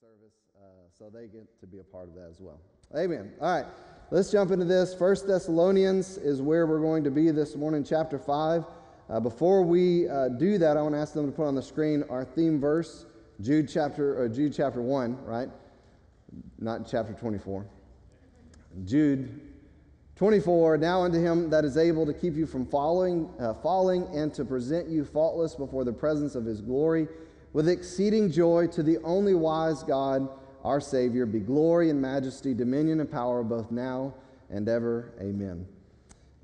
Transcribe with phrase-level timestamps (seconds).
[0.00, 0.66] service, uh,
[0.98, 2.60] so they get to be a part of that as well.
[2.96, 3.32] Amen.
[3.40, 3.66] All right,
[4.10, 4.92] let's jump into this.
[4.92, 8.64] First Thessalonians is where we're going to be this morning, chapter 5.
[9.08, 11.62] Uh, before we uh, do that, I want to ask them to put on the
[11.62, 13.06] screen our theme verse,
[13.40, 15.48] Jude chapter, or Jude chapter 1, right?
[16.58, 17.64] Not chapter 24.
[18.84, 19.40] Jude
[20.16, 24.34] 24 now unto him that is able to keep you from falling, uh, falling and
[24.34, 27.06] to present you faultless before the presence of his glory
[27.54, 30.28] with exceeding joy to the only wise God,
[30.64, 34.12] our Savior, be glory and majesty, dominion and power both now
[34.50, 35.14] and ever.
[35.20, 35.64] Amen.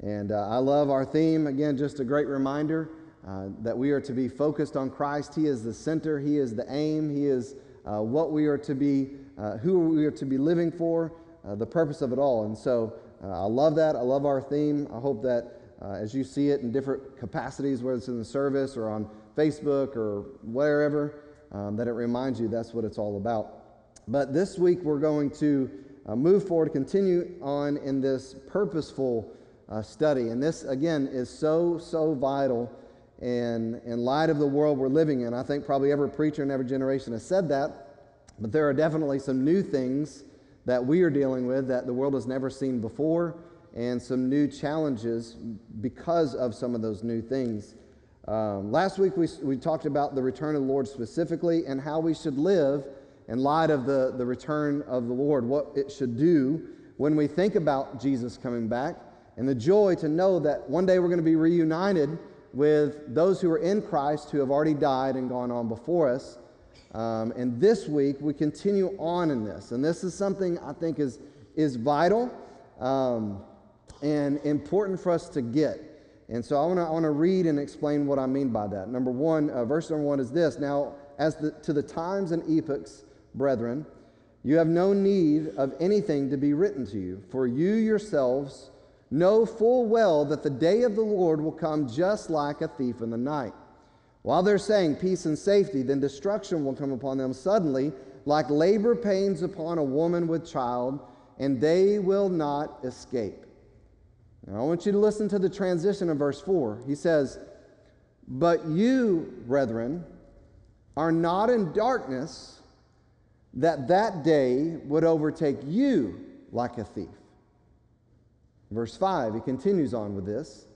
[0.02, 1.48] And uh, I love our theme.
[1.48, 2.90] Again, just a great reminder
[3.26, 5.34] uh, that we are to be focused on Christ.
[5.34, 8.74] He is the center, He is the aim, He is uh, what we are to
[8.74, 11.12] be, uh, who we are to be living for,
[11.44, 12.44] uh, the purpose of it all.
[12.44, 13.96] And so uh, I love that.
[13.96, 14.86] I love our theme.
[14.94, 18.76] I hope that as you see it in different capacities, whether it's in the service
[18.76, 19.08] or on
[19.40, 21.22] Facebook or wherever,
[21.52, 23.46] um, that it reminds you that's what it's all about.
[24.08, 25.70] But this week we're going to
[26.06, 29.32] uh, move forward, continue on in this purposeful
[29.68, 30.28] uh, study.
[30.28, 32.70] And this, again, is so, so vital
[33.22, 35.32] in, in light of the world we're living in.
[35.32, 37.70] I think probably every preacher in every generation has said that,
[38.40, 40.24] but there are definitely some new things
[40.66, 43.38] that we are dealing with that the world has never seen before,
[43.74, 45.36] and some new challenges
[45.80, 47.76] because of some of those new things.
[48.28, 52.00] Um, last week we, we talked about the return of the Lord specifically and how
[52.00, 52.84] we should live
[53.28, 57.26] in light of the, the return of the Lord, what it should do when we
[57.26, 58.96] think about Jesus coming back,
[59.36, 62.18] and the joy to know that one day we're going to be reunited
[62.52, 66.38] with those who are in Christ who have already died and gone on before us.
[66.92, 69.70] Um, and this week we continue on in this.
[69.70, 71.20] And this is something I think is,
[71.56, 72.30] is vital
[72.80, 73.40] um,
[74.02, 75.89] and important for us to get.
[76.30, 78.88] And so I want to I read and explain what I mean by that.
[78.88, 82.48] Number one, uh, verse number one is this Now, as the, to the times and
[82.48, 83.84] epochs, brethren,
[84.44, 88.70] you have no need of anything to be written to you, for you yourselves
[89.10, 93.00] know full well that the day of the Lord will come just like a thief
[93.00, 93.52] in the night.
[94.22, 97.92] While they're saying peace and safety, then destruction will come upon them suddenly,
[98.24, 101.00] like labor pains upon a woman with child,
[101.38, 103.46] and they will not escape.
[104.46, 106.82] Now, I want you to listen to the transition of verse 4.
[106.86, 107.38] He says,
[108.26, 110.04] But you, brethren,
[110.96, 112.60] are not in darkness,
[113.54, 117.08] that that day would overtake you like a thief.
[118.70, 120.66] Verse 5, he continues on with this.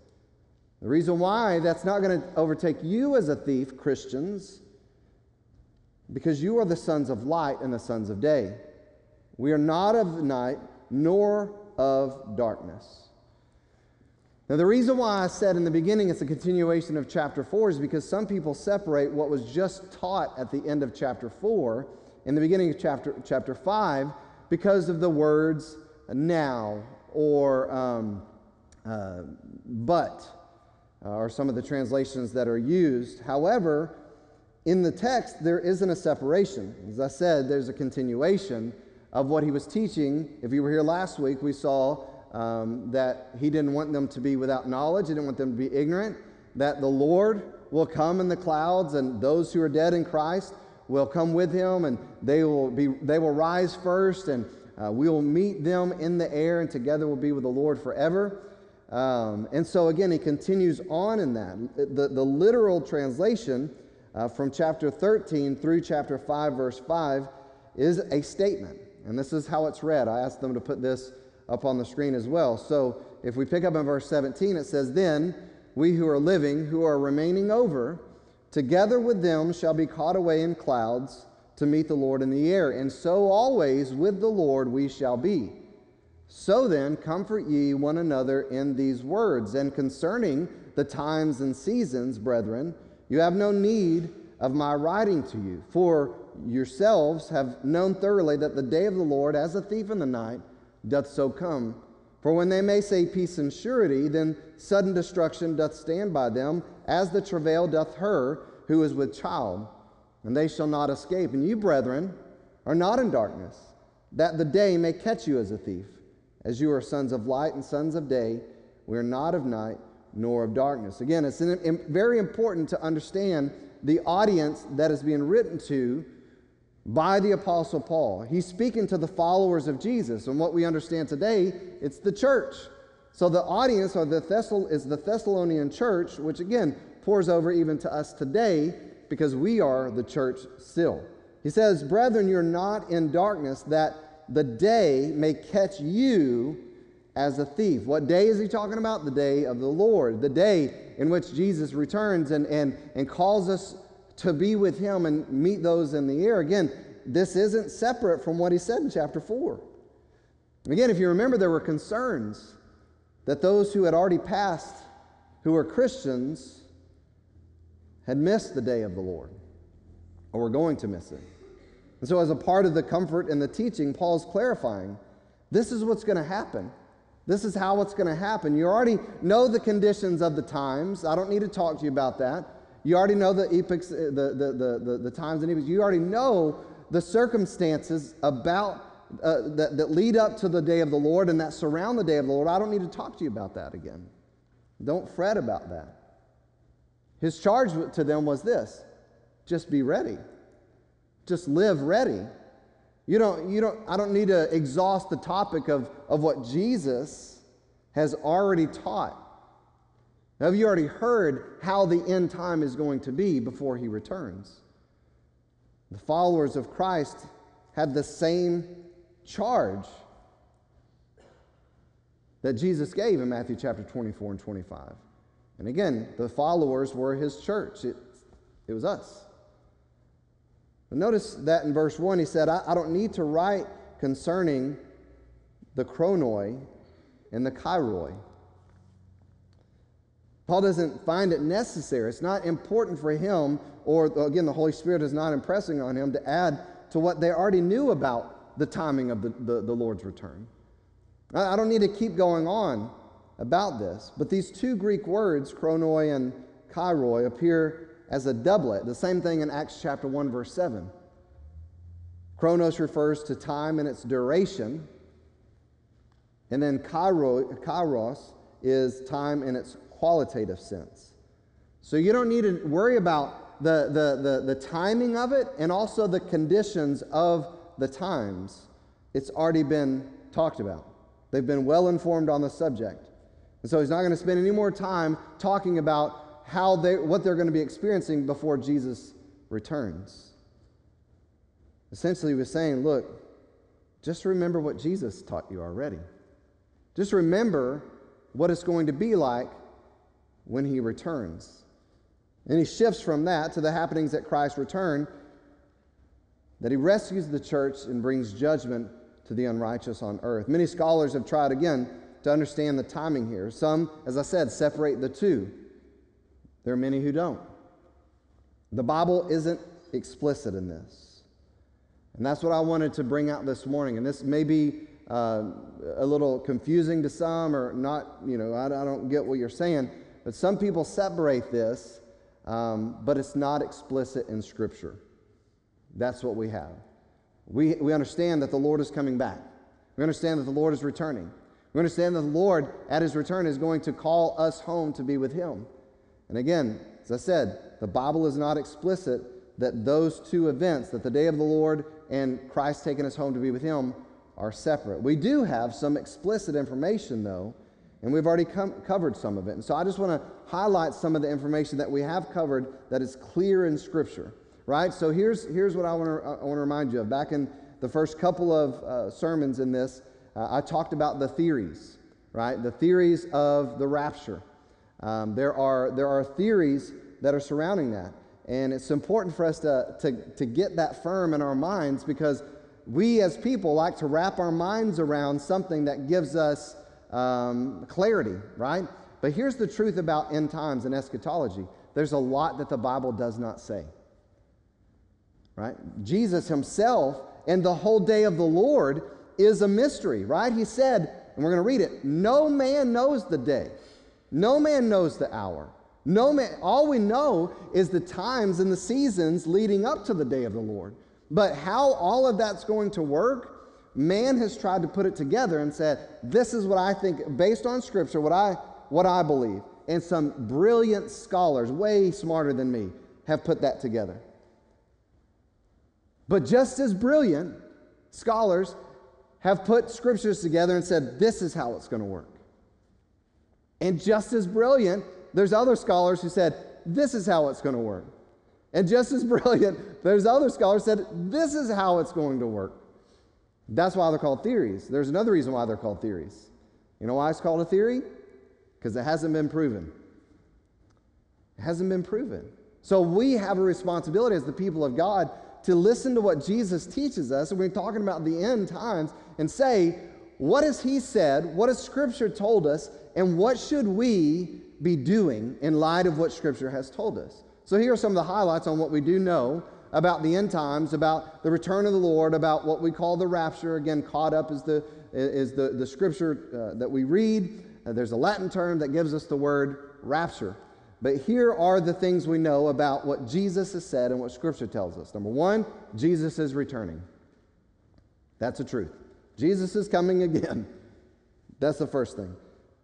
[0.82, 4.60] The reason why that's not going to overtake you as a thief, Christians,
[6.12, 8.54] because you are the sons of light and the sons of day.
[9.36, 10.58] We are not of night
[10.90, 13.03] nor of darkness.
[14.48, 17.70] Now, the reason why I said in the beginning it's a continuation of chapter 4
[17.70, 21.86] is because some people separate what was just taught at the end of chapter 4
[22.26, 24.08] in the beginning of chapter, chapter 5
[24.50, 25.76] because of the words
[26.12, 28.22] now or um,
[28.84, 29.22] uh,
[29.64, 30.28] but,
[31.02, 33.22] uh, or some of the translations that are used.
[33.22, 33.96] However,
[34.66, 36.74] in the text, there isn't a separation.
[36.90, 38.74] As I said, there's a continuation
[39.14, 40.28] of what he was teaching.
[40.42, 44.20] If you were here last week, we saw um, that he didn't want them to
[44.20, 46.16] be without knowledge, he didn't want them to be ignorant,
[46.56, 50.54] that the Lord will come in the clouds and those who are dead in Christ
[50.88, 54.44] will come with him and they will, be, they will rise first and
[54.82, 57.80] uh, we will meet them in the air and together we'll be with the Lord
[57.80, 58.50] forever.
[58.90, 61.76] Um, and so again, he continues on in that.
[61.76, 63.70] The, the literal translation
[64.14, 67.28] uh, from chapter 13 through chapter 5, verse 5,
[67.76, 68.78] is a statement.
[69.06, 70.08] And this is how it's read.
[70.08, 71.12] I asked them to put this
[71.48, 72.56] up on the screen as well.
[72.56, 75.34] So if we pick up in verse 17, it says, Then
[75.74, 78.00] we who are living, who are remaining over,
[78.50, 82.52] together with them shall be caught away in clouds to meet the Lord in the
[82.52, 82.70] air.
[82.70, 85.50] And so always with the Lord we shall be.
[86.28, 89.54] So then, comfort ye one another in these words.
[89.54, 92.74] And concerning the times and seasons, brethren,
[93.08, 98.56] you have no need of my writing to you, for yourselves have known thoroughly that
[98.56, 100.40] the day of the Lord, as a thief in the night,
[100.88, 101.74] doth so come.
[102.20, 106.62] For when they may say peace and surety, then sudden destruction doth stand by them,
[106.86, 109.66] as the travail doth her who is with child,
[110.22, 111.32] and they shall not escape.
[111.32, 112.14] And you, brethren,
[112.64, 113.58] are not in darkness,
[114.12, 115.86] that the day may catch you as a thief.
[116.46, 118.40] As you are sons of light and sons of day,
[118.86, 119.78] we are not of night
[120.14, 121.00] nor of darkness.
[121.00, 121.42] Again, it's
[121.88, 123.50] very important to understand
[123.82, 126.04] the audience that is being written to
[126.86, 128.22] by the Apostle Paul.
[128.22, 130.26] He's speaking to the followers of Jesus.
[130.26, 132.54] And what we understand today, it's the church.
[133.12, 137.78] So the audience or the Thessal- is the Thessalonian church, which again pours over even
[137.78, 138.74] to us today
[139.08, 141.02] because we are the church still.
[141.42, 146.56] He says, Brethren, you're not in darkness, that the day may catch you
[147.14, 147.82] as a thief.
[147.82, 149.04] What day is he talking about?
[149.04, 153.48] The day of the Lord, the day in which Jesus returns and, and, and calls
[153.48, 153.76] us
[154.16, 156.40] to be with him and meet those in the air.
[156.40, 156.70] Again,
[157.06, 159.60] this isn't separate from what he said in chapter 4.
[160.70, 162.54] Again, if you remember, there were concerns
[163.26, 164.76] that those who had already passed,
[165.42, 166.62] who were Christians,
[168.06, 169.30] had missed the day of the Lord
[170.32, 171.22] or were going to miss it.
[172.00, 174.98] And so, as a part of the comfort and the teaching, Paul's clarifying
[175.50, 176.70] this is what's going to happen.
[177.26, 178.56] This is how it's going to happen.
[178.56, 181.04] You already know the conditions of the times.
[181.04, 182.44] I don't need to talk to you about that.
[182.84, 185.66] You already know the epochs, uh, the, the, the, the, times and epochs.
[185.66, 186.60] You already know
[186.90, 188.82] the circumstances about
[189.22, 192.04] uh, that, that lead up to the day of the Lord and that surround the
[192.04, 192.46] day of the Lord.
[192.46, 194.06] I don't need to talk to you about that again.
[194.84, 195.96] Don't fret about that.
[197.20, 198.84] His charge to them was this
[199.46, 200.18] just be ready,
[201.26, 202.20] just live ready.
[203.06, 207.40] You don't, you don't, I don't need to exhaust the topic of, of what Jesus
[207.92, 209.23] has already taught.
[210.40, 214.60] Have you already heard how the end time is going to be before he returns?
[215.90, 217.26] The followers of Christ
[217.72, 218.66] had the same
[219.24, 219.86] charge
[222.42, 224.92] that Jesus gave in Matthew chapter 24 and 25.
[225.58, 227.96] And again, the followers were his church, it,
[228.66, 229.24] it was us.
[230.90, 233.66] But notice that in verse 1, he said, I, I don't need to write
[233.98, 234.76] concerning
[235.76, 236.60] the chronoi
[237.32, 238.14] and the kairoi.
[240.46, 242.08] Paul doesn't find it necessary.
[242.10, 246.12] It's not important for him, or again, the Holy Spirit is not impressing on him
[246.12, 246.60] to add
[246.90, 250.46] to what they already knew about the timing of the, the, the Lord's return.
[251.32, 252.90] I, I don't need to keep going on
[253.38, 256.32] about this, but these two Greek words, chronoi and
[256.70, 260.88] kairoi, appear as a doublet, the same thing in Acts chapter 1, verse 7.
[262.36, 264.86] Chronos refers to time and its duration,
[266.50, 271.12] and then kairos is time and its qualitative sense.
[271.82, 275.70] So you don't need to worry about the, the, the, the timing of it and
[275.70, 278.62] also the conditions of the times.
[279.12, 280.86] It's already been talked about.
[281.30, 283.08] They've been well informed on the subject.
[283.62, 287.24] And so he's not going to spend any more time talking about how they, what
[287.24, 289.14] they're going to be experiencing before Jesus
[289.50, 290.32] returns.
[291.92, 293.22] Essentially, he was saying, look,
[294.02, 295.98] just remember what Jesus taught you already.
[296.94, 297.82] Just remember
[298.32, 299.50] what it's going to be like
[300.44, 301.64] when he returns.
[302.46, 305.08] And he shifts from that to the happenings at Christ's return
[306.60, 308.90] that he rescues the church and brings judgment
[309.26, 310.48] to the unrighteous on earth.
[310.48, 311.88] Many scholars have tried again
[312.22, 313.50] to understand the timing here.
[313.50, 315.50] Some, as I said, separate the two.
[316.64, 317.40] There are many who don't.
[318.72, 319.60] The Bible isn't
[319.92, 321.22] explicit in this.
[322.16, 323.98] And that's what I wanted to bring out this morning.
[323.98, 325.50] And this may be uh,
[325.96, 329.48] a little confusing to some or not, you know, I, I don't get what you're
[329.48, 329.90] saying.
[330.24, 332.00] But some people separate this,
[332.46, 334.96] um, but it's not explicit in Scripture.
[335.96, 336.72] That's what we have.
[337.46, 339.38] We, we understand that the Lord is coming back.
[339.96, 341.30] We understand that the Lord is returning.
[341.72, 345.02] We understand that the Lord, at his return, is going to call us home to
[345.02, 345.66] be with him.
[346.28, 349.22] And again, as I said, the Bible is not explicit
[349.58, 353.34] that those two events, that the day of the Lord and Christ taking us home
[353.34, 353.94] to be with him,
[354.36, 355.02] are separate.
[355.02, 357.54] We do have some explicit information, though,
[358.04, 359.52] and we've already com- covered some of it.
[359.52, 362.74] And so I just want to highlight some of the information that we have covered
[362.90, 364.34] that is clear in Scripture,
[364.66, 364.92] right?
[364.92, 367.08] So here's, here's what I want to I wanna remind you of.
[367.08, 367.48] Back in
[367.80, 370.02] the first couple of uh, sermons in this,
[370.36, 371.96] uh, I talked about the theories,
[372.34, 372.62] right?
[372.62, 374.42] The theories of the rapture.
[375.00, 376.92] Um, there, are, there are theories
[377.22, 378.12] that are surrounding that.
[378.46, 382.42] And it's important for us to, to, to get that firm in our minds because
[382.86, 386.76] we as people like to wrap our minds around something that gives us
[387.14, 388.84] um, clarity, right?
[389.20, 393.12] But here's the truth about end times and eschatology there's a lot that the Bible
[393.12, 393.84] does not say,
[395.54, 395.76] right?
[396.02, 400.52] Jesus himself and the whole day of the Lord is a mystery, right?
[400.52, 403.70] He said, and we're going to read it no man knows the day,
[404.30, 405.70] no man knows the hour.
[406.04, 410.24] No man, all we know is the times and the seasons leading up to the
[410.24, 410.94] day of the Lord.
[411.30, 413.53] But how all of that's going to work
[413.94, 417.66] man has tried to put it together and said, this is what I think, based
[417.66, 418.54] on scripture, what I,
[418.88, 419.62] what I believe.
[419.88, 422.90] And some brilliant scholars, way smarter than me,
[423.26, 424.20] have put that together.
[426.28, 427.56] But just as brilliant
[428.10, 428.74] scholars
[429.40, 432.30] have put scriptures together and said, this is how it's going to work.
[433.80, 436.54] And just as brilliant, there's other scholars who said,
[436.86, 438.06] this is how it's going to work.
[438.74, 442.74] And just as brilliant, there's other scholars said this is how it's going to work.
[443.68, 444.88] That's why they're called theories.
[444.88, 446.50] There's another reason why they're called theories.
[447.00, 448.02] You know why it's called a theory?
[448.78, 449.90] Because it hasn't been proven.
[451.58, 452.50] It hasn't been proven.
[452.82, 455.30] So we have a responsibility as the people of God
[455.64, 457.50] to listen to what Jesus teaches us.
[457.50, 459.98] And we're talking about the end times and say,
[460.38, 461.44] what has he said?
[461.56, 462.90] What has Scripture told us?
[463.16, 467.44] And what should we be doing in light of what Scripture has told us?
[467.64, 469.62] So here are some of the highlights on what we do know
[469.94, 473.26] about the end times, about the return of the Lord, about what we call the
[473.26, 473.76] rapture.
[473.76, 477.64] Again, caught up is the, is the, the scripture uh, that we read.
[477.86, 480.56] Uh, there's a Latin term that gives us the word rapture.
[481.00, 484.66] But here are the things we know about what Jesus has said and what Scripture
[484.66, 485.12] tells us.
[485.12, 487.02] Number one, Jesus is returning.
[488.38, 488.90] That's the truth.
[489.36, 490.66] Jesus is coming again.
[491.60, 492.34] That's the first thing.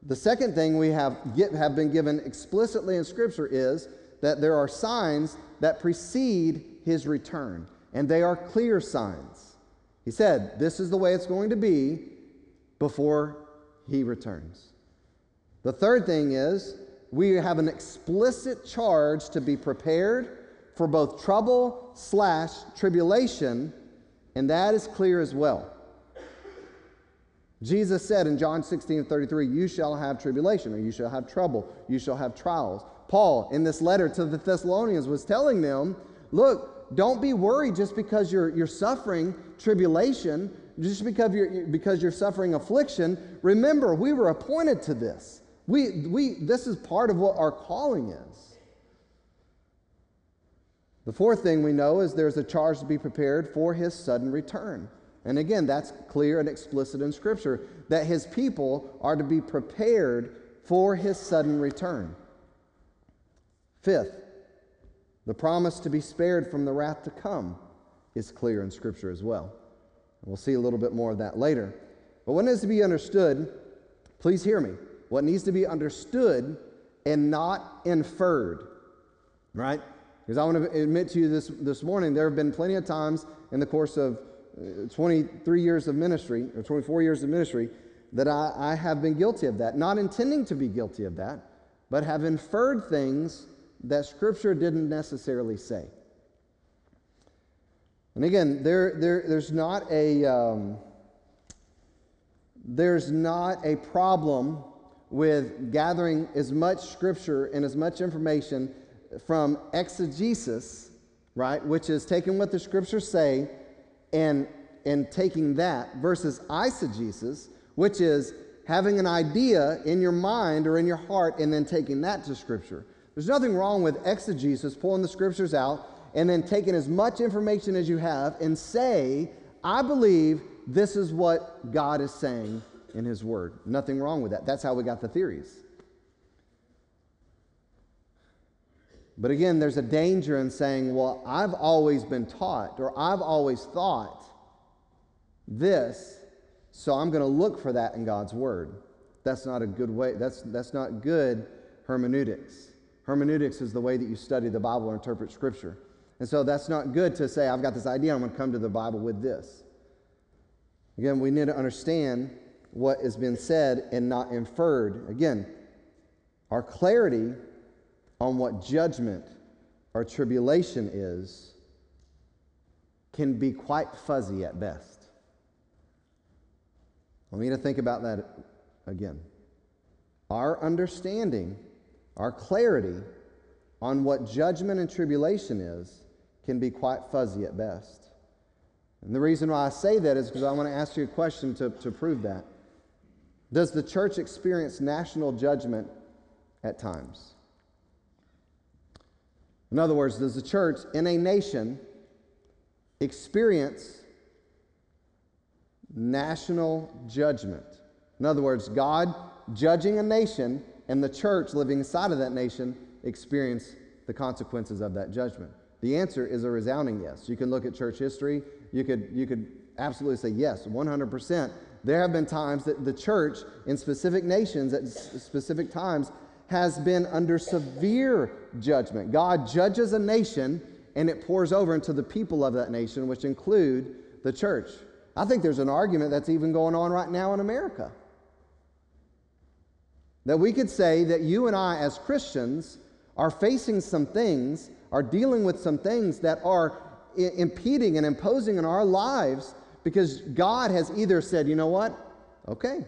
[0.07, 3.89] The second thing we have, get, have been given explicitly in Scripture is
[4.21, 9.57] that there are signs that precede his return, and they are clear signs.
[10.05, 12.01] He said, This is the way it's going to be
[12.79, 13.37] before
[13.89, 14.69] he returns.
[15.63, 16.77] The third thing is
[17.11, 20.39] we have an explicit charge to be prepared
[20.75, 23.73] for both trouble slash tribulation,
[24.35, 25.75] and that is clear as well.
[27.63, 31.71] Jesus said in John 16 33, You shall have tribulation, or you shall have trouble,
[31.89, 32.85] you shall have trials.
[33.09, 35.97] Paul, in this letter to the Thessalonians, was telling them,
[36.33, 42.11] Look, don't be worried just because you're, you're suffering tribulation, just because you're, because you're
[42.11, 43.39] suffering affliction.
[43.43, 45.43] Remember, we were appointed to this.
[45.67, 48.57] We, we, this is part of what our calling is.
[51.07, 54.31] The fourth thing we know is there's a charge to be prepared for his sudden
[54.31, 54.89] return.
[55.25, 60.37] And again, that's clear and explicit in Scripture that his people are to be prepared
[60.65, 62.15] for his sudden return.
[63.83, 64.20] Fifth,
[65.27, 67.57] the promise to be spared from the wrath to come
[68.15, 69.53] is clear in Scripture as well.
[70.25, 71.75] We'll see a little bit more of that later.
[72.27, 73.53] But what needs to be understood,
[74.19, 74.75] please hear me,
[75.09, 76.57] what needs to be understood
[77.07, 78.67] and not inferred,
[79.55, 79.81] right?
[80.27, 82.85] Because I want to admit to you this, this morning, there have been plenty of
[82.85, 84.19] times in the course of
[84.61, 87.69] uh, 23 years of ministry, or 24 years of ministry,
[88.13, 89.77] that I, I have been guilty of that.
[89.77, 91.41] Not intending to be guilty of that,
[91.91, 93.47] but have inferred things
[93.85, 95.87] that Scripture didn't necessarily say.
[98.15, 100.79] And again, there, there, there's not a um,
[102.65, 104.63] there's not a problem
[105.11, 108.73] with gathering as much Scripture and as much information
[109.27, 110.91] from exegesis,
[111.35, 113.49] right, which is taking what the Scriptures say
[114.13, 114.47] and,
[114.87, 118.35] and taking that versus eisegesis, which is
[118.67, 122.35] having an idea in your mind or in your heart and then taking that to
[122.37, 122.87] Scripture.
[123.21, 127.77] There's nothing wrong with exegesis, pulling the Scriptures out and then taking as much information
[127.77, 129.31] as you have and say,
[129.63, 132.63] I believe this is what God is saying
[132.95, 133.59] in His Word.
[133.67, 134.47] Nothing wrong with that.
[134.47, 135.55] That's how we got the theories.
[139.19, 143.67] But again, there's a danger in saying, well, I've always been taught or I've always
[143.67, 144.25] thought
[145.47, 146.21] this,
[146.71, 148.77] so I'm going to look for that in God's Word.
[149.25, 150.15] That's not a good way.
[150.15, 151.47] That's, that's not good
[151.87, 152.70] hermeneutics.
[153.11, 155.77] Hermeneutics is the way that you study the Bible or interpret Scripture.
[156.21, 158.53] And so that's not good to say, I've got this idea, I'm going to come
[158.53, 159.65] to the Bible with this.
[160.97, 162.31] Again, we need to understand
[162.71, 165.11] what has been said and not inferred.
[165.11, 165.45] Again,
[166.53, 167.35] our clarity
[168.21, 169.25] on what judgment
[169.93, 171.55] or tribulation is
[173.13, 175.07] can be quite fuzzy at best.
[177.33, 178.25] I want you to think about that
[178.87, 179.19] again.
[180.31, 181.57] Our understanding,
[182.17, 183.03] our clarity
[183.83, 186.03] on what judgment and tribulation is
[186.45, 188.09] can be quite fuzzy at best.
[189.03, 191.07] And the reason why I say that is because I want to ask you a
[191.07, 192.45] question to, to prove that.
[193.53, 195.89] Does the church experience national judgment
[196.63, 197.35] at times?
[199.73, 201.79] In other words, does the church in a nation
[203.01, 204.03] experience
[205.95, 207.65] national judgment?
[208.19, 209.15] In other words, God
[209.55, 213.77] judging a nation and the church living inside of that nation experience
[214.09, 215.53] the consequences of that judgment?
[215.83, 217.29] The answer is a resounding yes.
[217.29, 218.43] You can look at church history.
[218.73, 221.53] You could, you could absolutely say yes, 100%.
[221.85, 226.11] There have been times that the church in specific nations at specific times
[226.49, 229.13] has been under severe judgment.
[229.13, 230.61] God judges a nation
[230.97, 233.95] and it pours over into the people of that nation, which include
[234.25, 234.71] the church.
[235.17, 237.93] I think there's an argument that's even going on right now in America.
[240.27, 242.79] That we could say that you and I, as Christians,
[243.17, 246.79] are facing some things are dealing with some things that are
[247.19, 251.97] I- impeding and imposing on our lives because God has either said, you know what?
[252.49, 252.85] Okay.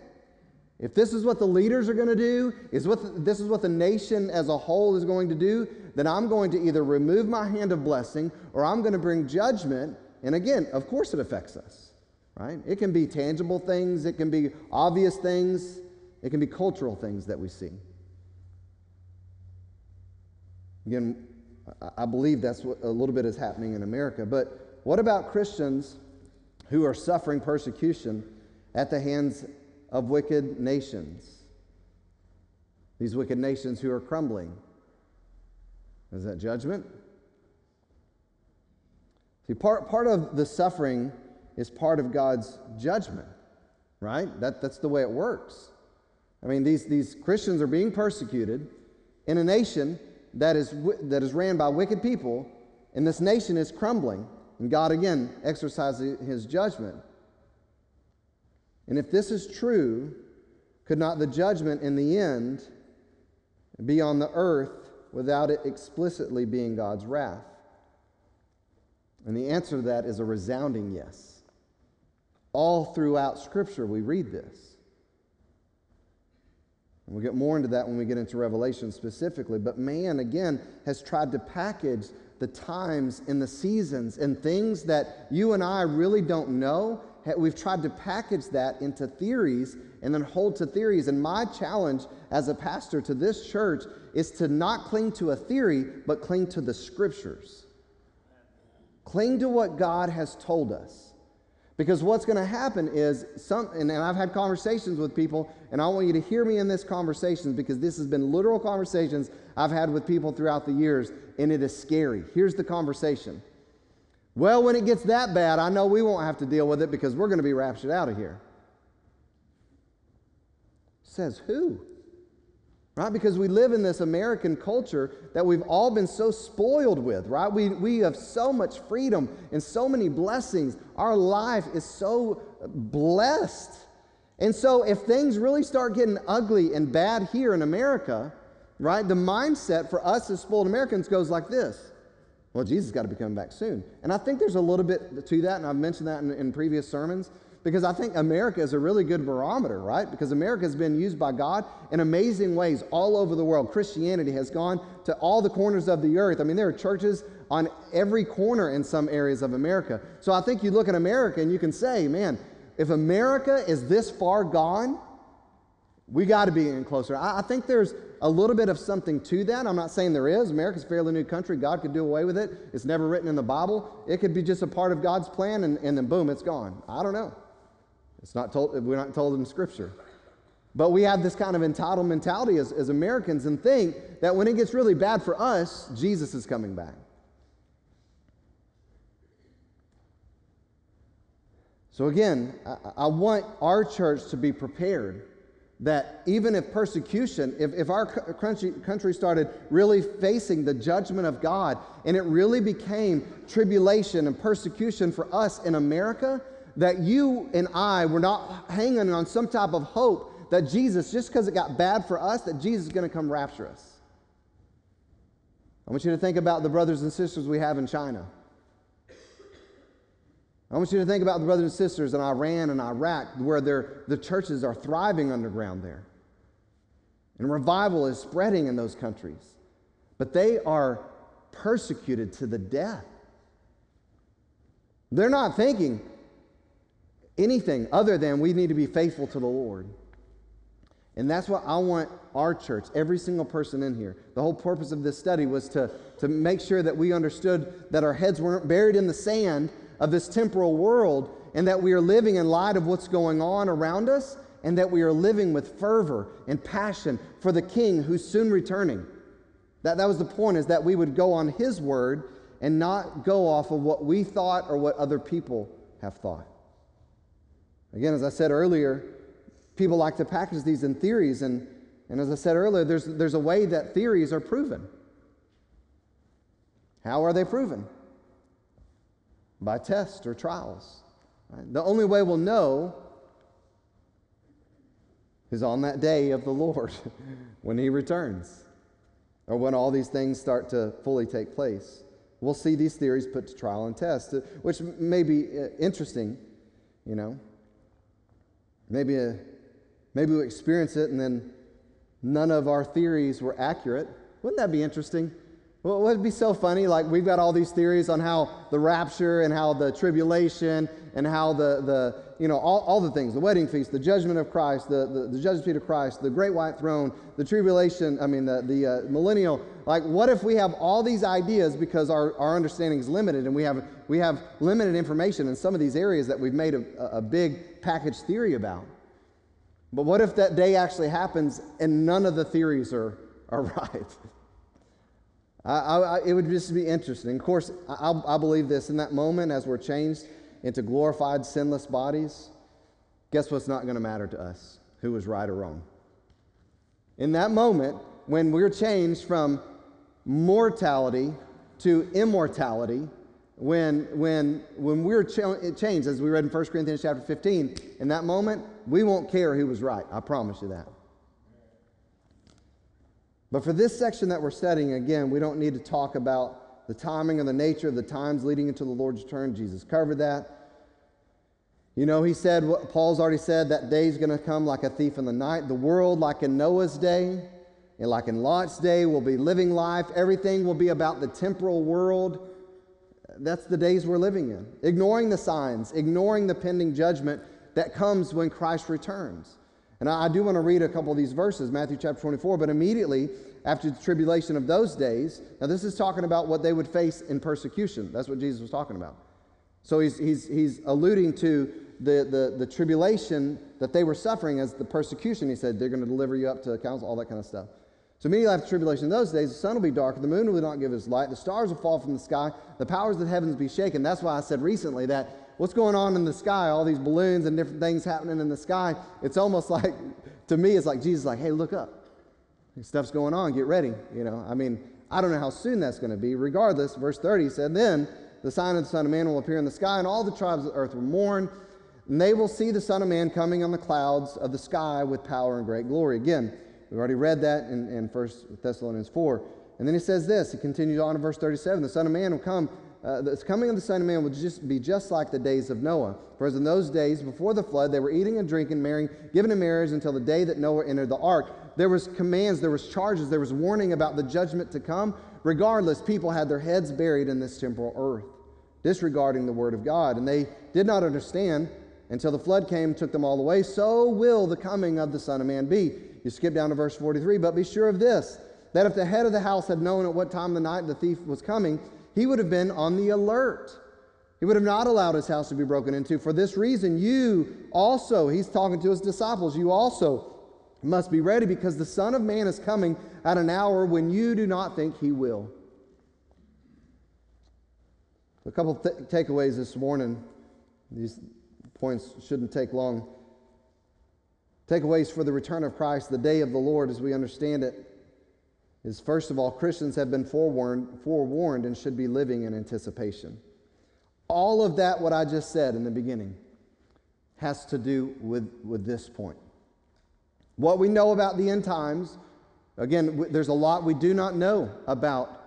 [0.78, 3.46] If this is what the leaders are going to do, is what the, this is
[3.46, 6.82] what the nation as a whole is going to do, then I'm going to either
[6.82, 9.96] remove my hand of blessing or I'm going to bring judgment.
[10.24, 11.90] And again, of course it affects us,
[12.36, 12.58] right?
[12.66, 15.78] It can be tangible things, it can be obvious things,
[16.22, 17.72] it can be cultural things that we see.
[20.86, 21.26] Again,
[21.96, 24.26] I believe that's what a little bit is happening in America.
[24.26, 25.96] But what about Christians
[26.68, 28.24] who are suffering persecution
[28.74, 29.44] at the hands
[29.90, 31.42] of wicked nations?
[32.98, 34.56] These wicked nations who are crumbling.
[36.12, 36.86] Is that judgment?
[39.46, 41.10] See, part, part of the suffering
[41.56, 43.28] is part of God's judgment,
[44.00, 44.28] right?
[44.40, 45.71] That, that's the way it works.
[46.42, 48.68] I mean, these, these Christians are being persecuted
[49.26, 49.98] in a nation
[50.34, 52.50] that is, that is ran by wicked people,
[52.94, 54.26] and this nation is crumbling,
[54.58, 56.96] and God again exercises his judgment.
[58.88, 60.14] And if this is true,
[60.84, 62.68] could not the judgment in the end
[63.84, 67.44] be on the earth without it explicitly being God's wrath?
[69.24, 71.42] And the answer to that is a resounding yes.
[72.52, 74.71] All throughout Scripture, we read this.
[77.12, 79.58] And we'll get more into that when we get into Revelation specifically.
[79.58, 82.06] But man, again, has tried to package
[82.38, 87.02] the times and the seasons and things that you and I really don't know.
[87.36, 91.06] We've tried to package that into theories and then hold to theories.
[91.06, 95.36] And my challenge as a pastor to this church is to not cling to a
[95.36, 97.66] theory, but cling to the scriptures.
[99.04, 101.11] Cling to what God has told us.
[101.76, 105.86] Because what's going to happen is some, and I've had conversations with people, and I
[105.88, 109.70] want you to hear me in this conversation because this has been literal conversations I've
[109.70, 112.24] had with people throughout the years, and it is scary.
[112.34, 113.42] Here's the conversation.
[114.34, 116.90] Well, when it gets that bad, I know we won't have to deal with it
[116.90, 118.40] because we're going to be raptured out of here.
[121.02, 121.80] Says who?
[122.94, 123.12] Right?
[123.12, 127.50] Because we live in this American culture that we've all been so spoiled with, right?
[127.50, 130.76] We, we have so much freedom and so many blessings.
[130.96, 133.86] Our life is so blessed.
[134.38, 138.32] And so, if things really start getting ugly and bad here in America,
[138.78, 141.92] right, the mindset for us as spoiled Americans goes like this
[142.52, 143.84] Well, Jesus got to be coming back soon.
[144.02, 146.52] And I think there's a little bit to that, and I've mentioned that in, in
[146.52, 147.30] previous sermons
[147.64, 150.10] because I think America is a really good barometer, right?
[150.10, 153.70] Because America has been used by God in amazing ways all over the world.
[153.70, 156.40] Christianity has gone to all the corners of the earth.
[156.40, 160.00] I mean, there are churches on every corner in some areas of America.
[160.20, 162.38] So I think you look at America and you can say, man,
[162.78, 164.98] if America is this far gone,
[166.08, 167.16] we got to be in closer.
[167.16, 169.66] I, I, think there's a little bit of something to that.
[169.66, 170.50] I'm not saying there is.
[170.50, 171.56] America's a fairly new country.
[171.56, 172.50] God could do away with it.
[172.72, 174.04] It's never written in the Bible.
[174.08, 176.82] It could be just a part of God's plan, and, and then boom, it's gone.
[176.88, 177.32] I don't know.
[178.22, 179.92] It's not told, we're not told in Scripture.
[180.74, 184.48] But we have this kind of entitled mentality as, as Americans and think that when
[184.48, 186.94] it gets really bad for us, Jesus is coming back.
[191.90, 195.28] So, again, I, I, want our church to be prepared
[195.80, 201.42] that even if persecution, if, if our country, country started really facing the judgment of
[201.42, 206.40] God and it really became tribulation and persecution for us in America,
[206.76, 211.28] that you and I were not hanging on some type of hope that Jesus, just
[211.28, 214.00] because it got bad for us, that Jesus is going to come rapture us.
[215.86, 218.26] I want you to think about the brothers and sisters we have in China.
[220.70, 223.60] I want you to think about the brothers and sisters in Iran and Iraq, where
[223.60, 226.04] the churches are thriving underground there.
[227.38, 229.54] And revival is spreading in those countries.
[230.16, 231.00] But they are
[231.50, 233.04] persecuted to the death.
[235.10, 236.00] They're not thinking,
[237.38, 239.86] anything other than we need to be faithful to the Lord.
[241.16, 244.16] And that's what I want our church, every single person in here.
[244.34, 248.02] The whole purpose of this study was to, to make sure that we understood that
[248.02, 252.00] our heads weren't buried in the sand of this temporal world and that we are
[252.00, 255.78] living in light of what's going on around us and that we are living with
[255.78, 259.04] fervor and passion for the King who's soon returning.
[259.82, 263.24] That, that was the point, is that we would go on His word and not
[263.24, 265.68] go off of what we thought or what other people
[266.00, 266.46] have thought.
[267.94, 269.04] Again, as I said earlier,
[269.76, 271.66] people like to package these in theories, and,
[272.08, 274.86] and as I said earlier, there's, there's a way that theories are proven.
[277.04, 277.84] How are they proven?
[279.60, 281.02] By tests or trials.
[281.50, 281.72] Right?
[281.72, 282.94] The only way we'll know
[285.50, 286.92] is on that day of the Lord
[287.62, 288.64] when He returns.
[289.46, 292.04] or when all these things start to fully take place.
[292.40, 296.38] We'll see these theories put to trial and test, which may be uh, interesting,
[297.04, 297.38] you know.
[298.92, 299.34] Maybe, a, uh,
[300.12, 301.50] maybe we experience it and then
[302.22, 304.06] none of our theories were accurate.
[304.42, 305.32] Wouldn't that be interesting?
[305.82, 306.86] Well, it would be so funny.
[306.86, 311.26] Like, we've got all these theories on how the rapture and how the tribulation and
[311.26, 314.48] how the, the you know, all, all the things the wedding feast, the judgment of
[314.48, 318.44] Christ, the, the, the judgment of Christ, the great white throne, the tribulation, I mean,
[318.44, 319.60] the, the uh, millennial.
[319.84, 323.54] Like, what if we have all these ideas because our, our understanding is limited and
[323.54, 326.84] we have, we have limited information in some of these areas that we've made a,
[327.16, 328.84] a big package theory about?
[329.92, 333.18] But what if that day actually happens and none of the theories are,
[333.48, 334.16] are right?
[335.64, 337.36] I, I, it would just be interesting.
[337.36, 340.24] Of course, I, I believe this in that moment as we're changed
[340.62, 342.48] into glorified, sinless bodies.
[343.30, 344.78] Guess what's not going to matter to us?
[345.00, 345.82] Who was right or wrong?
[347.18, 347.96] In that moment,
[348.26, 349.60] when we're changed from
[350.24, 351.32] mortality
[351.80, 353.08] to immortality,
[353.56, 358.08] when, when, when we're ch- changed, as we read in 1 Corinthians chapter 15, in
[358.08, 360.04] that moment, we won't care who was right.
[360.10, 360.86] I promise you that.
[363.52, 366.94] But for this section that we're studying, again, we don't need to talk about the
[366.94, 369.54] timing or the nature of the times leading into the Lord's return.
[369.54, 370.70] Jesus covered that.
[371.94, 374.88] You know, he said, Paul's already said, that day is going to come like a
[374.88, 375.68] thief in the night.
[375.68, 377.42] The world, like in Noah's day,
[377.98, 380.06] and like in Lot's day, will be living life.
[380.16, 382.48] Everything will be about the temporal world.
[383.38, 384.66] That's the days we're living in.
[384.82, 387.42] Ignoring the signs, ignoring the pending judgment
[387.74, 389.58] that comes when Christ returns.
[390.02, 392.68] And I, do want to read a couple of these verses, Matthew chapter 24, but
[392.68, 393.28] immediately
[393.64, 397.20] after the tribulation of those days, now this is talking about what they would face
[397.20, 398.10] in persecution.
[398.12, 399.14] That's what Jesus was talking about.
[399.84, 404.74] So he's, he's, he's alluding to the, the, the tribulation that they were suffering as
[404.74, 405.48] the persecution.
[405.48, 407.68] He said, they're going to deliver you up to council, all that kind of stuff.
[408.18, 410.52] So immediately after the tribulation in those days, the sun will be dark, the moon
[410.52, 413.20] will not give its light, the stars will fall from the sky, the powers of
[413.20, 414.02] the heavens be shaken.
[414.02, 417.46] That's why I said recently that what's going on in the sky, all these balloons
[417.46, 419.94] and different things happening in the sky, it's almost like,
[420.48, 421.98] to me, it's like Jesus like, hey, look up.
[422.80, 423.92] Stuff's going on, get ready.
[424.14, 426.34] You know, I mean, I don't know how soon that's going to be.
[426.34, 428.08] Regardless, verse 30 said, Then
[428.42, 430.34] the sign of the Son of Man will appear in the sky, and all the
[430.34, 431.50] tribes of the earth will mourn,
[432.08, 435.04] and they will see the Son of Man coming on the clouds of the sky
[435.04, 436.16] with power and great glory.
[436.16, 436.56] Again,
[436.90, 438.30] we've already read that in, in 1
[438.62, 439.42] Thessalonians 4.
[439.78, 442.32] And then he says this, he continues on in verse 37 The Son of Man
[442.32, 442.70] will come
[443.04, 445.70] uh, the coming of the Son of Man will just be just like the days
[445.70, 446.14] of Noah.
[446.38, 449.50] For as in those days before the flood, they were eating and drinking, marrying, giving
[449.50, 451.76] in marriage until the day that Noah entered the ark.
[451.76, 455.14] There was commands, there was charges, there was warning about the judgment to come.
[455.42, 458.24] Regardless, people had their heads buried in this temporal earth,
[458.84, 461.68] disregarding the word of God, and they did not understand
[462.10, 463.64] until the flood came took them all away.
[463.64, 465.92] So will the coming of the Son of Man be.
[466.22, 468.38] You skip down to verse 43, but be sure of this
[468.72, 470.86] that if the head of the house had known at what time of the night
[470.86, 471.78] the thief was coming,
[472.14, 473.70] he would have been on the alert.
[474.40, 476.18] He would have not allowed his house to be broken into.
[476.18, 480.28] For this reason, you also, he's talking to his disciples, you also
[480.82, 484.34] must be ready because the Son of Man is coming at an hour when you
[484.34, 485.48] do not think he will.
[488.44, 490.22] A couple th- takeaways this morning.
[490.90, 491.20] These
[491.78, 493.08] points shouldn't take long.
[494.68, 497.91] Takeaways for the return of Christ, the day of the Lord as we understand it
[498.84, 503.38] is first of all, Christians have been forewarned, forewarned and should be living in anticipation.
[504.28, 506.34] All of that, what I just said in the beginning,
[507.36, 509.36] has to do with, with this point.
[510.56, 512.18] What we know about the end times,
[512.76, 515.38] again, there's a lot we do not know about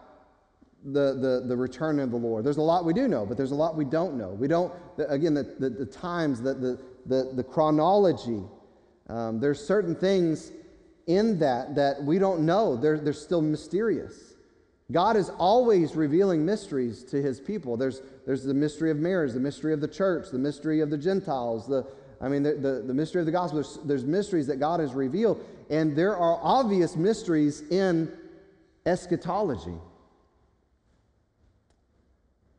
[0.84, 2.46] the, the, the return of the Lord.
[2.46, 4.30] There's a lot we do know, but there's a lot we don't know.
[4.30, 8.44] We don't, again, the, the, the times, the, the, the, the chronology,
[9.10, 10.52] um, there's certain things
[11.08, 12.76] in that that we don't know.
[12.76, 14.36] They're, they're still mysterious.
[14.92, 17.76] God is always revealing mysteries to his people.
[17.76, 20.98] There's, there's the mystery of marriage, the mystery of the church, the mystery of the
[20.98, 21.88] Gentiles, the,
[22.22, 23.62] I mean, the, the, the mystery of the gospel.
[23.62, 28.12] There's, there's mysteries that God has revealed, and there are obvious mysteries in
[28.86, 29.74] eschatology.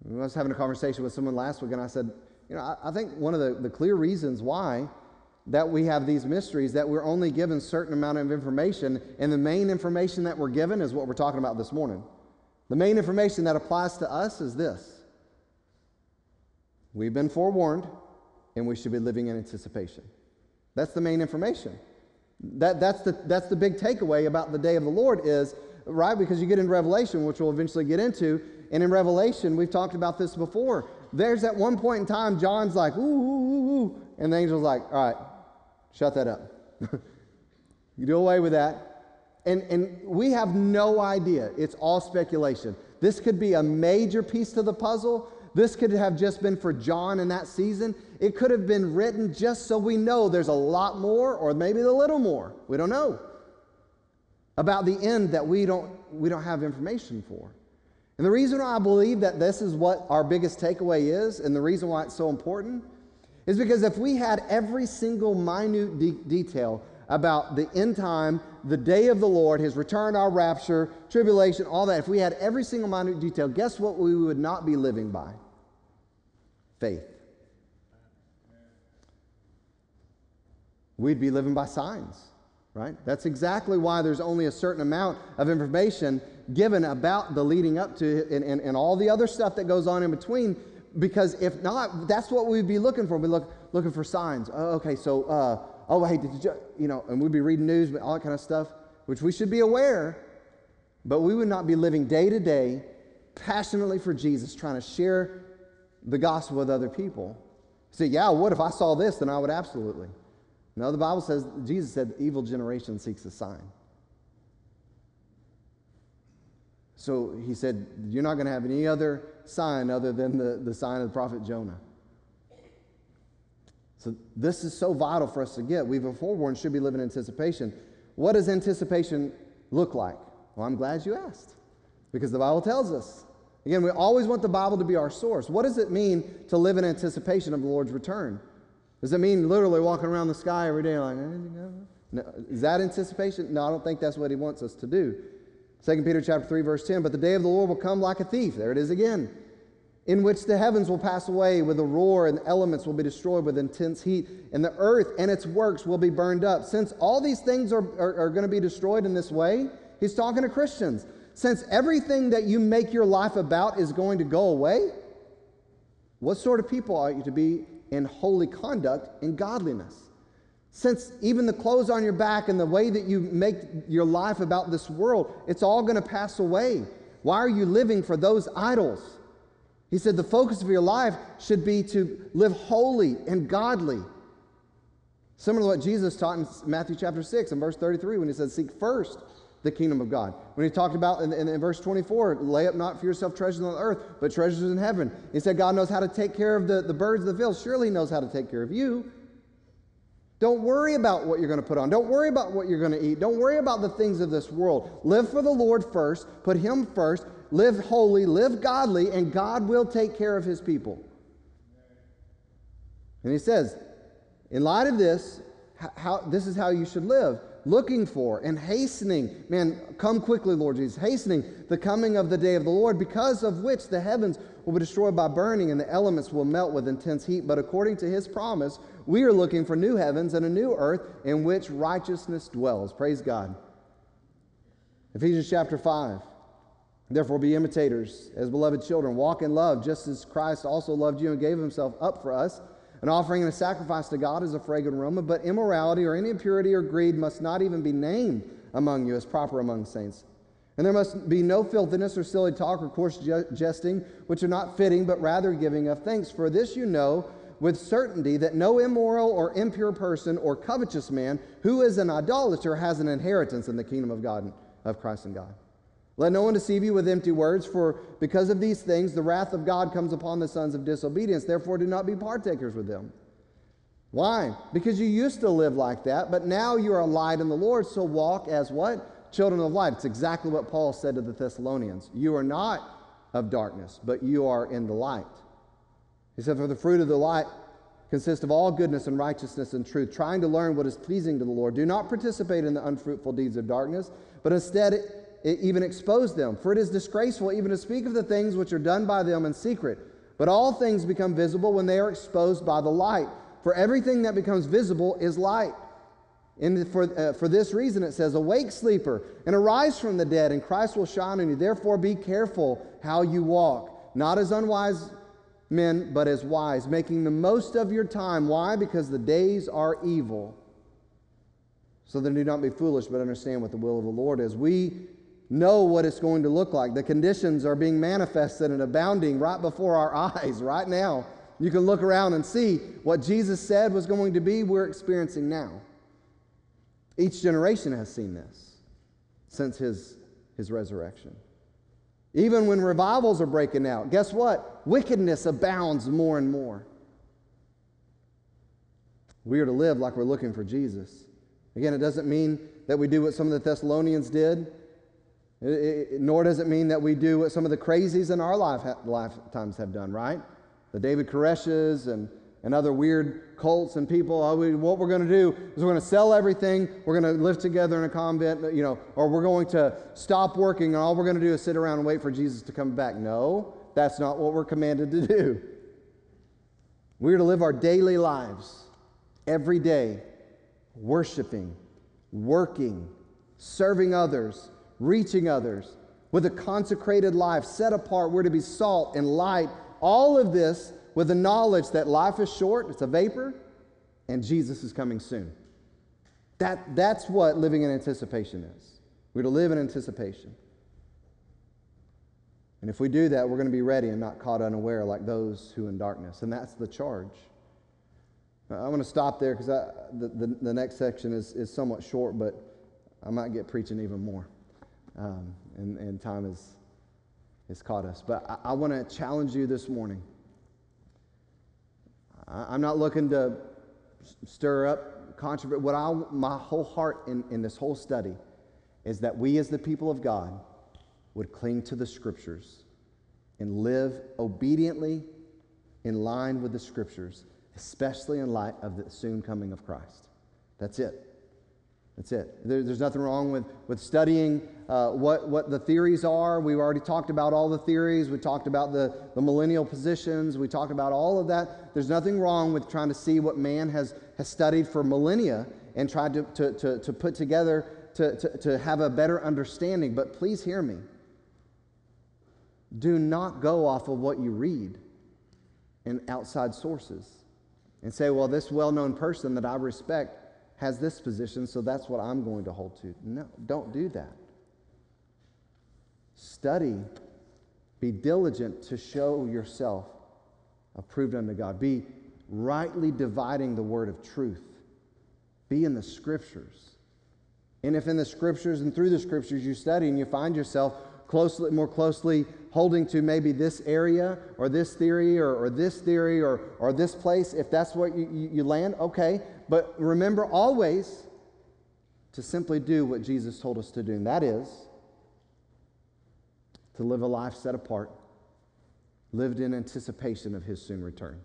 [0.08, 2.10] I was having a conversation with someone last week, and I said,
[2.48, 4.88] you know, I, I think one of the, the clear reasons why
[5.48, 9.38] that we have these mysteries that we're only given certain amount of information and the
[9.38, 12.02] main information that we're given is what we're talking about this morning.
[12.68, 15.02] The main information that applies to us is this.
[16.94, 17.86] We've been forewarned
[18.56, 20.02] and we should be living in anticipation.
[20.74, 21.78] That's the main information.
[22.40, 25.54] That, that's, the, that's the big takeaway about the day of the lord is
[25.86, 29.70] right because you get in revelation which we'll eventually get into and in revelation we've
[29.70, 30.90] talked about this before.
[31.12, 34.62] There's at one point in time john's like ooh, ooh, ooh, ooh and the angel's
[34.62, 35.25] like all right
[35.96, 36.52] Shut that up.
[37.96, 38.96] you do away with that.
[39.46, 41.52] And, and we have no idea.
[41.56, 42.76] It's all speculation.
[43.00, 45.32] This could be a major piece to the puzzle.
[45.54, 47.94] This could have just been for John in that season.
[48.20, 51.80] It could have been written just so we know there's a lot more or maybe
[51.80, 52.52] a little more.
[52.68, 53.18] We don't know.
[54.58, 57.50] About the end that we don't, we don't have information for.
[58.18, 61.56] And the reason why I believe that this is what our biggest takeaway is, and
[61.56, 62.84] the reason why it's so important,
[63.46, 68.76] is because if we had every single minute de- detail about the end time, the
[68.76, 72.64] day of the Lord, his return, our rapture, tribulation, all that, if we had every
[72.64, 75.32] single minute detail, guess what we would not be living by?
[76.80, 77.02] Faith.
[80.98, 82.16] We'd be living by signs,
[82.74, 82.96] right?
[83.04, 86.20] That's exactly why there's only a certain amount of information
[86.54, 89.86] given about the leading up to and, and, and all the other stuff that goes
[89.86, 90.56] on in between.
[90.98, 93.18] Because if not, that's what we'd be looking for.
[93.18, 94.50] We'd look looking for signs.
[94.52, 97.94] Oh, okay, so uh, oh, hey, did you, you know, and we'd be reading news,
[97.96, 98.68] all that kind of stuff,
[99.06, 100.24] which we should be aware,
[101.04, 102.82] but we would not be living day to day
[103.34, 105.44] passionately for Jesus, trying to share
[106.06, 107.36] the gospel with other people.
[107.90, 109.16] Say, yeah, what if I saw this?
[109.16, 110.08] Then I would absolutely.
[110.76, 113.62] No, the Bible says, Jesus said, the evil generation seeks a sign.
[116.96, 120.74] So he said, You're not going to have any other sign other than the, the
[120.74, 121.78] sign of the prophet Jonah.
[123.98, 125.86] So this is so vital for us to get.
[125.86, 127.72] We've been forewarned, should be living in anticipation.
[128.14, 129.32] What does anticipation
[129.70, 130.16] look like?
[130.54, 131.54] Well, I'm glad you asked
[132.12, 133.24] because the Bible tells us.
[133.66, 135.50] Again, we always want the Bible to be our source.
[135.50, 138.40] What does it mean to live in anticipation of the Lord's return?
[139.00, 141.16] Does it mean literally walking around the sky every day like,
[142.12, 143.52] no, is that anticipation?
[143.52, 145.20] No, I don't think that's what he wants us to do.
[145.84, 148.20] 2 Peter chapter 3, verse 10, but the day of the Lord will come like
[148.20, 148.56] a thief.
[148.56, 149.30] There it is again.
[150.06, 153.02] In which the heavens will pass away with a roar and the elements will be
[153.02, 156.64] destroyed with intense heat and the earth and its works will be burned up.
[156.64, 159.66] Since all these things are, are, are going to be destroyed in this way
[159.98, 161.06] he's talking to christians.
[161.34, 164.90] Since everything that you make your life about is going to go away
[166.20, 170.05] what sort of people are you to be in holy conduct and godliness
[170.76, 173.56] since even the clothes on your back and the way that you make
[173.88, 176.84] your life about this world it's all going to pass away
[177.22, 179.16] why are you living for those idols
[179.90, 184.02] he said the focus of your life should be to live holy and godly.
[185.36, 188.50] Similar to what Jesus taught in Matthew chapter 6 and verse 33 when he said,
[188.50, 189.20] Seek first
[189.62, 190.34] the kingdom of God.
[190.54, 193.62] When he talked about in, in, in, verse 24, lay up not for yourself treasures
[193.62, 195.10] on earth, but treasures in heaven.
[195.32, 197.56] He said, God knows how to take care of the, the birds of the field.
[197.56, 199.10] Surely he knows how to take care of you.
[200.38, 201.88] Don't worry about what you're going to put on.
[201.88, 203.18] Don't worry about what you're going to eat.
[203.20, 205.00] Don't worry about the things of this world.
[205.02, 206.26] Live for the Lord first.
[206.44, 211.02] Put him first live holy, live godly, and God will take care of his people.
[213.22, 213.76] And he says,
[214.50, 215.40] in light of this,
[215.96, 220.76] how, this is how you should live looking for and hastening, man, come quickly, Lord
[220.76, 224.38] Jesus, hastening the coming of the day of the Lord, because of which the heavens
[224.66, 227.46] will be destroyed by burning and the elements will melt with intense heat.
[227.46, 231.02] But according to his promise, we are looking for new heavens and a new earth
[231.24, 232.92] in which righteousness dwells.
[232.92, 233.54] Praise God.
[235.14, 236.20] Ephesians chapter 5.
[237.08, 239.14] Therefore, be imitators as beloved children.
[239.14, 242.60] Walk in love, just as Christ also loved you and gave himself up for us,
[243.02, 245.22] an offering and a sacrifice to God as a fragrant aroma.
[245.22, 249.24] But immorality or any impurity or greed must not even be named among you as
[249.24, 250.24] proper among saints.
[250.76, 253.18] And there must be no filthiness or silly talk or coarse
[253.54, 256.30] jesting, which are not fitting, but rather giving of thanks.
[256.30, 261.38] For this you know with certainty that no immoral or impure person or covetous man
[261.62, 264.52] who is an idolater has an inheritance in the kingdom of God,
[264.84, 265.54] of Christ and God.
[266.18, 269.52] Let no one deceive you with empty words, for because of these things the wrath
[269.52, 271.44] of God comes upon the sons of disobedience.
[271.44, 273.12] Therefore, do not be partakers with them.
[274.12, 274.54] Why?
[274.72, 277.56] Because you used to live like that, but now you are a light in the
[277.56, 279.15] Lord, so walk as what?
[279.36, 279.92] Children of light.
[279.92, 282.08] It's exactly what Paul said to the Thessalonians.
[282.14, 282.80] You are not
[283.34, 285.26] of darkness, but you are in the light.
[286.36, 287.44] He said, For the fruit of the light
[288.08, 291.44] consists of all goodness and righteousness and truth, trying to learn what is pleasing to
[291.44, 291.74] the Lord.
[291.74, 294.10] Do not participate in the unfruitful deeds of darkness,
[294.42, 295.04] but instead it
[295.44, 296.56] even expose them.
[296.56, 299.44] For it is disgraceful even to speak of the things which are done by them
[299.44, 299.98] in secret.
[300.38, 303.28] But all things become visible when they are exposed by the light.
[303.62, 305.74] For everything that becomes visible is light.
[306.60, 310.52] And for, uh, for this reason, it says, Awake, sleeper, and arise from the dead,
[310.52, 311.56] and Christ will shine on you.
[311.56, 315.10] Therefore, be careful how you walk, not as unwise
[315.68, 318.48] men, but as wise, making the most of your time.
[318.48, 318.76] Why?
[318.76, 320.56] Because the days are evil.
[322.06, 324.56] So then do not be foolish, but understand what the will of the Lord is.
[324.56, 324.92] We
[325.50, 326.94] know what it's going to look like.
[326.94, 331.26] The conditions are being manifested and abounding right before our eyes right now.
[331.58, 335.48] You can look around and see what Jesus said was going to be, we're experiencing
[335.48, 335.80] now.
[337.18, 338.76] Each generation has seen this.
[339.48, 340.16] since his,
[340.56, 341.34] his resurrection.
[342.34, 344.86] Even when revivals are breaking out, guess what?
[344.86, 346.86] Wickedness abounds more and more.
[349.44, 351.24] We are to live like we're looking for Jesus.
[351.76, 354.72] Again, it doesn't mean that we do what some of the Thessalonians did,
[355.62, 358.40] it, it, nor does it mean that we do what some of the crazies in
[358.40, 360.40] our life, lifetimes have done, right?
[360.92, 362.28] The David Koreshes and,
[362.62, 364.42] and other weird cults and people.
[364.42, 366.88] Oh, we, what we're going to do is we're going to sell everything.
[367.04, 370.56] We're going to live together in a convent, you know, or we're going to stop
[370.56, 372.72] working and all we're going to do is sit around and wait for Jesus to
[372.72, 373.16] come back.
[373.16, 375.62] No, that's not what we're commanded to do.
[377.18, 378.84] We're to live our daily lives
[379.46, 380.20] every day,
[380.96, 381.74] worshiping,
[382.32, 383.08] working,
[383.58, 385.96] serving others, reaching others
[386.32, 388.32] with a consecrated life set apart.
[388.32, 389.68] We're to be salt and light.
[390.00, 393.54] All of this with the knowledge that life is short, it's a vapor,
[394.28, 395.50] and Jesus is coming soon.
[396.58, 399.00] That, that's what living in anticipation is.
[399.32, 400.54] We're to live in anticipation.
[402.82, 405.24] And if we do that, we're going to be ready and not caught unaware like
[405.24, 406.42] those who in darkness.
[406.42, 407.32] And that's the charge.
[408.68, 412.38] I'm going to stop there because the, the, the, next section is, is somewhat short,
[412.38, 412.54] but
[413.22, 414.48] I might get preaching even more.
[415.16, 416.74] Um, and, and time has,
[417.68, 418.22] has caught us.
[418.26, 420.20] But I, I want to challenge you this morning.
[422.48, 423.56] I'm not looking to
[424.44, 425.80] stir up controversy.
[425.80, 428.34] What I, my whole heart in, in this whole study
[429.04, 430.58] is that we, as the people of God,
[431.34, 432.84] would cling to the scriptures
[433.58, 435.22] and live obediently
[436.04, 437.44] in line with the scriptures,
[437.76, 440.28] especially in light of the soon coming of Christ.
[440.78, 441.35] That's it.
[442.16, 442.66] That's it.
[442.66, 446.60] There, there's nothing wrong with, with studying uh, what, what the theories are.
[446.60, 448.30] We've already talked about all the theories.
[448.30, 450.56] We talked about the, the millennial positions.
[450.56, 451.92] We talked about all of that.
[451.92, 456.08] There's nothing wrong with trying to see what man has, has studied for millennia and
[456.08, 460.14] tried to, to, to, to put together to, to, to have a better understanding.
[460.14, 460.96] But please hear me.
[462.98, 464.98] Do not go off of what you read
[466.06, 467.26] in outside sources
[468.02, 470.45] and say, well, this well known person that I respect
[470.76, 473.14] has this position, so that's what I'm going to hold to.
[473.24, 474.32] No, don't do that.
[476.34, 476.96] Study,
[478.00, 480.06] be diligent to show yourself
[480.96, 481.80] approved unto God.
[481.80, 482.02] Be
[482.48, 484.62] rightly dividing the word of truth.
[485.68, 486.90] Be in the scriptures.
[487.82, 490.94] And if in the scriptures and through the scriptures you study and you find yourself
[491.26, 496.42] closely, more closely holding to maybe this area or this theory or, or this theory
[496.42, 499.40] or, or this place, if that's what you, you, you land, okay.
[499.68, 501.24] But remember always
[502.32, 504.68] to simply do what Jesus told us to do, and that is
[506.96, 508.10] to live a life set apart,
[509.32, 511.40] lived in anticipation of his soon return.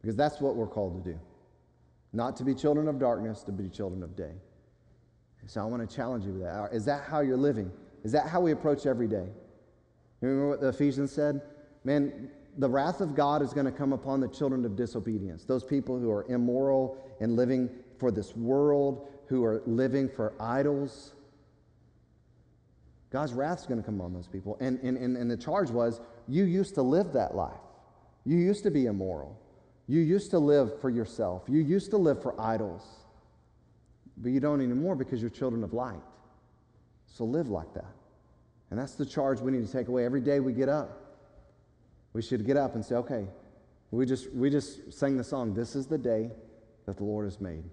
[0.00, 1.18] Because that's what we're called to do.
[2.12, 4.32] Not to be children of darkness, to be children of day.
[5.46, 6.72] So I want to challenge you with that.
[6.72, 7.70] Is that how you're living?
[8.04, 9.26] Is that how we approach every day?
[10.20, 11.40] Remember what the Ephesians said?
[11.84, 15.64] Man, the wrath of God is going to come upon the children of disobedience, those
[15.64, 21.14] people who are immoral and living for this world, who are living for idols.
[23.10, 24.56] God's wrath is going to come on those people.
[24.60, 27.60] And, and, and, and the charge was you used to live that life.
[28.24, 29.38] You used to be immoral.
[29.86, 31.44] You used to live for yourself.
[31.48, 32.82] You used to live for idols.
[34.16, 36.00] But you don't anymore because you're children of light.
[37.06, 37.92] So live like that.
[38.70, 40.04] And that's the charge we need to take away.
[40.04, 40.99] Every day we get up,
[42.12, 43.26] we should get up and say, okay,
[43.90, 46.30] we just, we just sang the song, This is the day
[46.86, 47.64] that the Lord has made.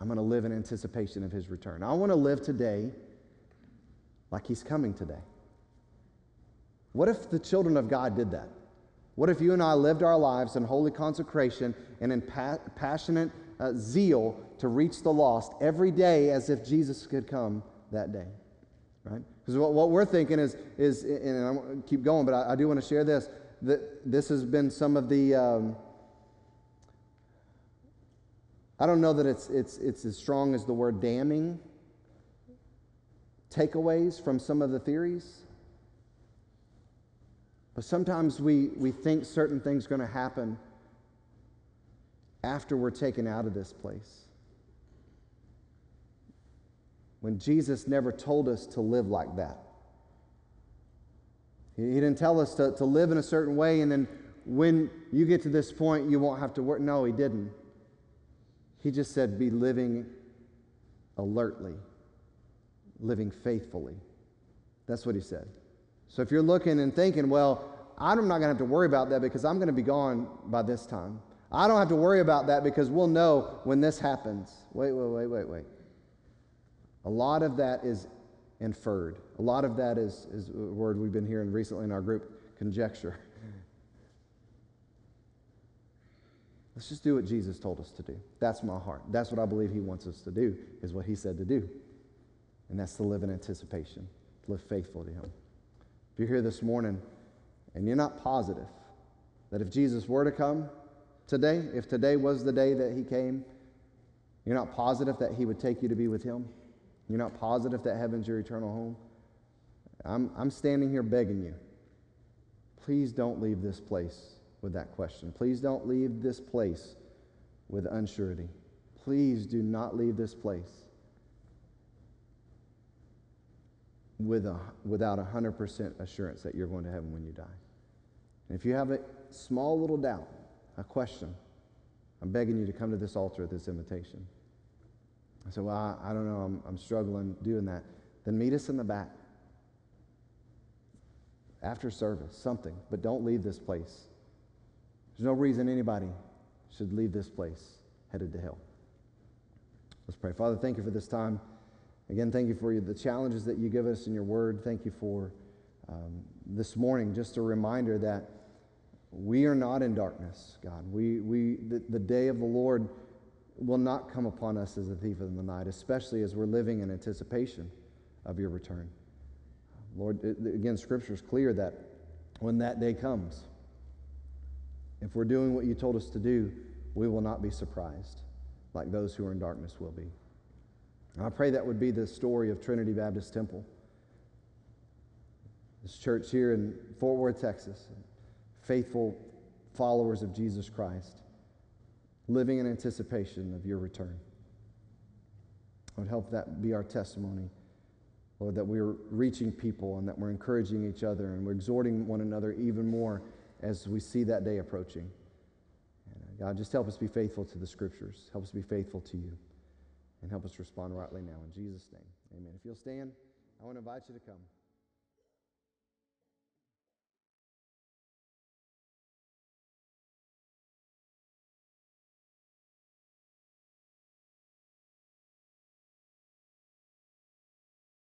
[0.00, 1.82] I'm going to live in anticipation of his return.
[1.82, 2.90] I want to live today
[4.30, 5.22] like he's coming today.
[6.92, 8.48] What if the children of God did that?
[9.14, 13.30] What if you and I lived our lives in holy consecration and in pa- passionate
[13.58, 17.62] uh, zeal to reach the lost every day as if Jesus could come
[17.92, 18.26] that day?
[19.04, 19.22] Right?
[19.40, 22.52] Because what, what we're thinking is, is and I going to keep going, but I,
[22.52, 23.28] I do want to share this,
[23.62, 25.76] that this has been some of the, um,
[28.78, 31.58] I don't know that it's, it's, it's as strong as the word damning
[33.50, 35.40] takeaways from some of the theories.
[37.74, 40.58] But sometimes we, we think certain things are going to happen
[42.42, 44.24] after we're taken out of this place
[47.20, 49.58] when Jesus never told us to live like that.
[51.76, 54.08] He, didn't tell us to, to live in a certain way and then
[54.44, 56.80] when you get to this point, you won't have to work.
[56.80, 57.52] No, he didn't.
[58.82, 60.06] He just said, be living
[61.18, 61.74] alertly,
[62.98, 63.94] living faithfully.
[64.86, 65.46] That's what he said.
[66.08, 67.64] So if you're looking and thinking, well,
[67.98, 70.26] I'm not going to have to worry about that because I'm going to be gone
[70.46, 71.20] by this time.
[71.52, 74.50] I don't have to worry about that because we'll know when this happens.
[74.72, 75.64] Wait, wait, wait, wait, wait.
[77.04, 78.06] A lot of that is
[78.60, 79.18] inferred.
[79.38, 82.56] A lot of that is, is a word we've been hearing recently in our group
[82.58, 83.18] conjecture.
[86.76, 88.16] Let's just do what Jesus told us to do.
[88.38, 89.02] That's my heart.
[89.10, 91.68] That's what I believe he wants us to do, is what he said to do.
[92.70, 94.08] And that's to live in anticipation,
[94.44, 95.30] to live faithful to him.
[96.12, 97.00] If you're here this morning
[97.74, 98.66] and you're not positive
[99.50, 100.68] that if Jesus were to come
[101.26, 103.44] today, if today was the day that he came,
[104.46, 106.48] you're not positive that he would take you to be with him,
[107.10, 108.96] you're not positive that heaven's your eternal home,
[110.04, 111.54] I'm, I'm standing here begging you.
[112.84, 115.32] Please don't leave this place with that question.
[115.32, 116.94] Please don't leave this place
[117.68, 118.48] with unsurety.
[119.04, 120.84] Please do not leave this place
[124.18, 127.42] with a, without 100% assurance that you're going to heaven when you die.
[128.48, 129.00] And if you have a
[129.30, 130.28] small little doubt,
[130.78, 131.34] a question,
[132.22, 134.26] I'm begging you to come to this altar at this invitation.
[135.46, 137.82] I said, Well, I, I don't know, I'm, I'm struggling doing that.
[138.24, 139.08] Then meet us in the back
[141.62, 144.06] after service, something, but don't leave this place.
[145.16, 146.08] There's no reason anybody
[146.76, 147.78] should leave this place
[148.12, 148.58] headed to hell.
[150.06, 150.32] Let's pray.
[150.32, 151.40] Father, thank you for this time.
[152.08, 154.62] Again, thank you for the challenges that you give us in your word.
[154.64, 155.30] Thank you for
[155.88, 158.30] um, this morning, just a reminder that
[159.12, 160.90] we are not in darkness, God.
[160.90, 162.88] We, we, the, the day of the Lord
[163.60, 166.80] will not come upon us as a thief in the night, especially as we're living
[166.80, 167.70] in anticipation
[168.24, 168.88] of your return.
[169.96, 171.74] Lord, again, Scripture is clear that
[172.38, 173.42] when that day comes,
[175.02, 176.52] if we're doing what you told us to do,
[176.94, 178.22] we will not be surprised
[178.74, 180.10] like those who are in darkness will be.
[181.16, 183.64] And I pray that would be the story of Trinity Baptist Temple.
[185.82, 187.88] This church here in Fort Worth, Texas,
[188.62, 189.18] faithful
[189.74, 191.19] followers of Jesus Christ,
[192.34, 194.18] living in anticipation of your return.
[195.96, 197.50] Would help that be our testimony,
[198.38, 202.20] Lord, that we're reaching people and that we're encouraging each other and we're exhorting one
[202.20, 203.22] another even more
[203.62, 205.10] as we see that day approaching.
[206.14, 208.30] And uh, God, just help us be faithful to the scriptures.
[208.32, 209.36] Help us be faithful to you
[210.22, 211.36] and help us respond rightly now.
[211.44, 212.52] In Jesus' name, amen.
[212.56, 213.12] If you'll stand,
[213.60, 214.40] I want to invite you to come.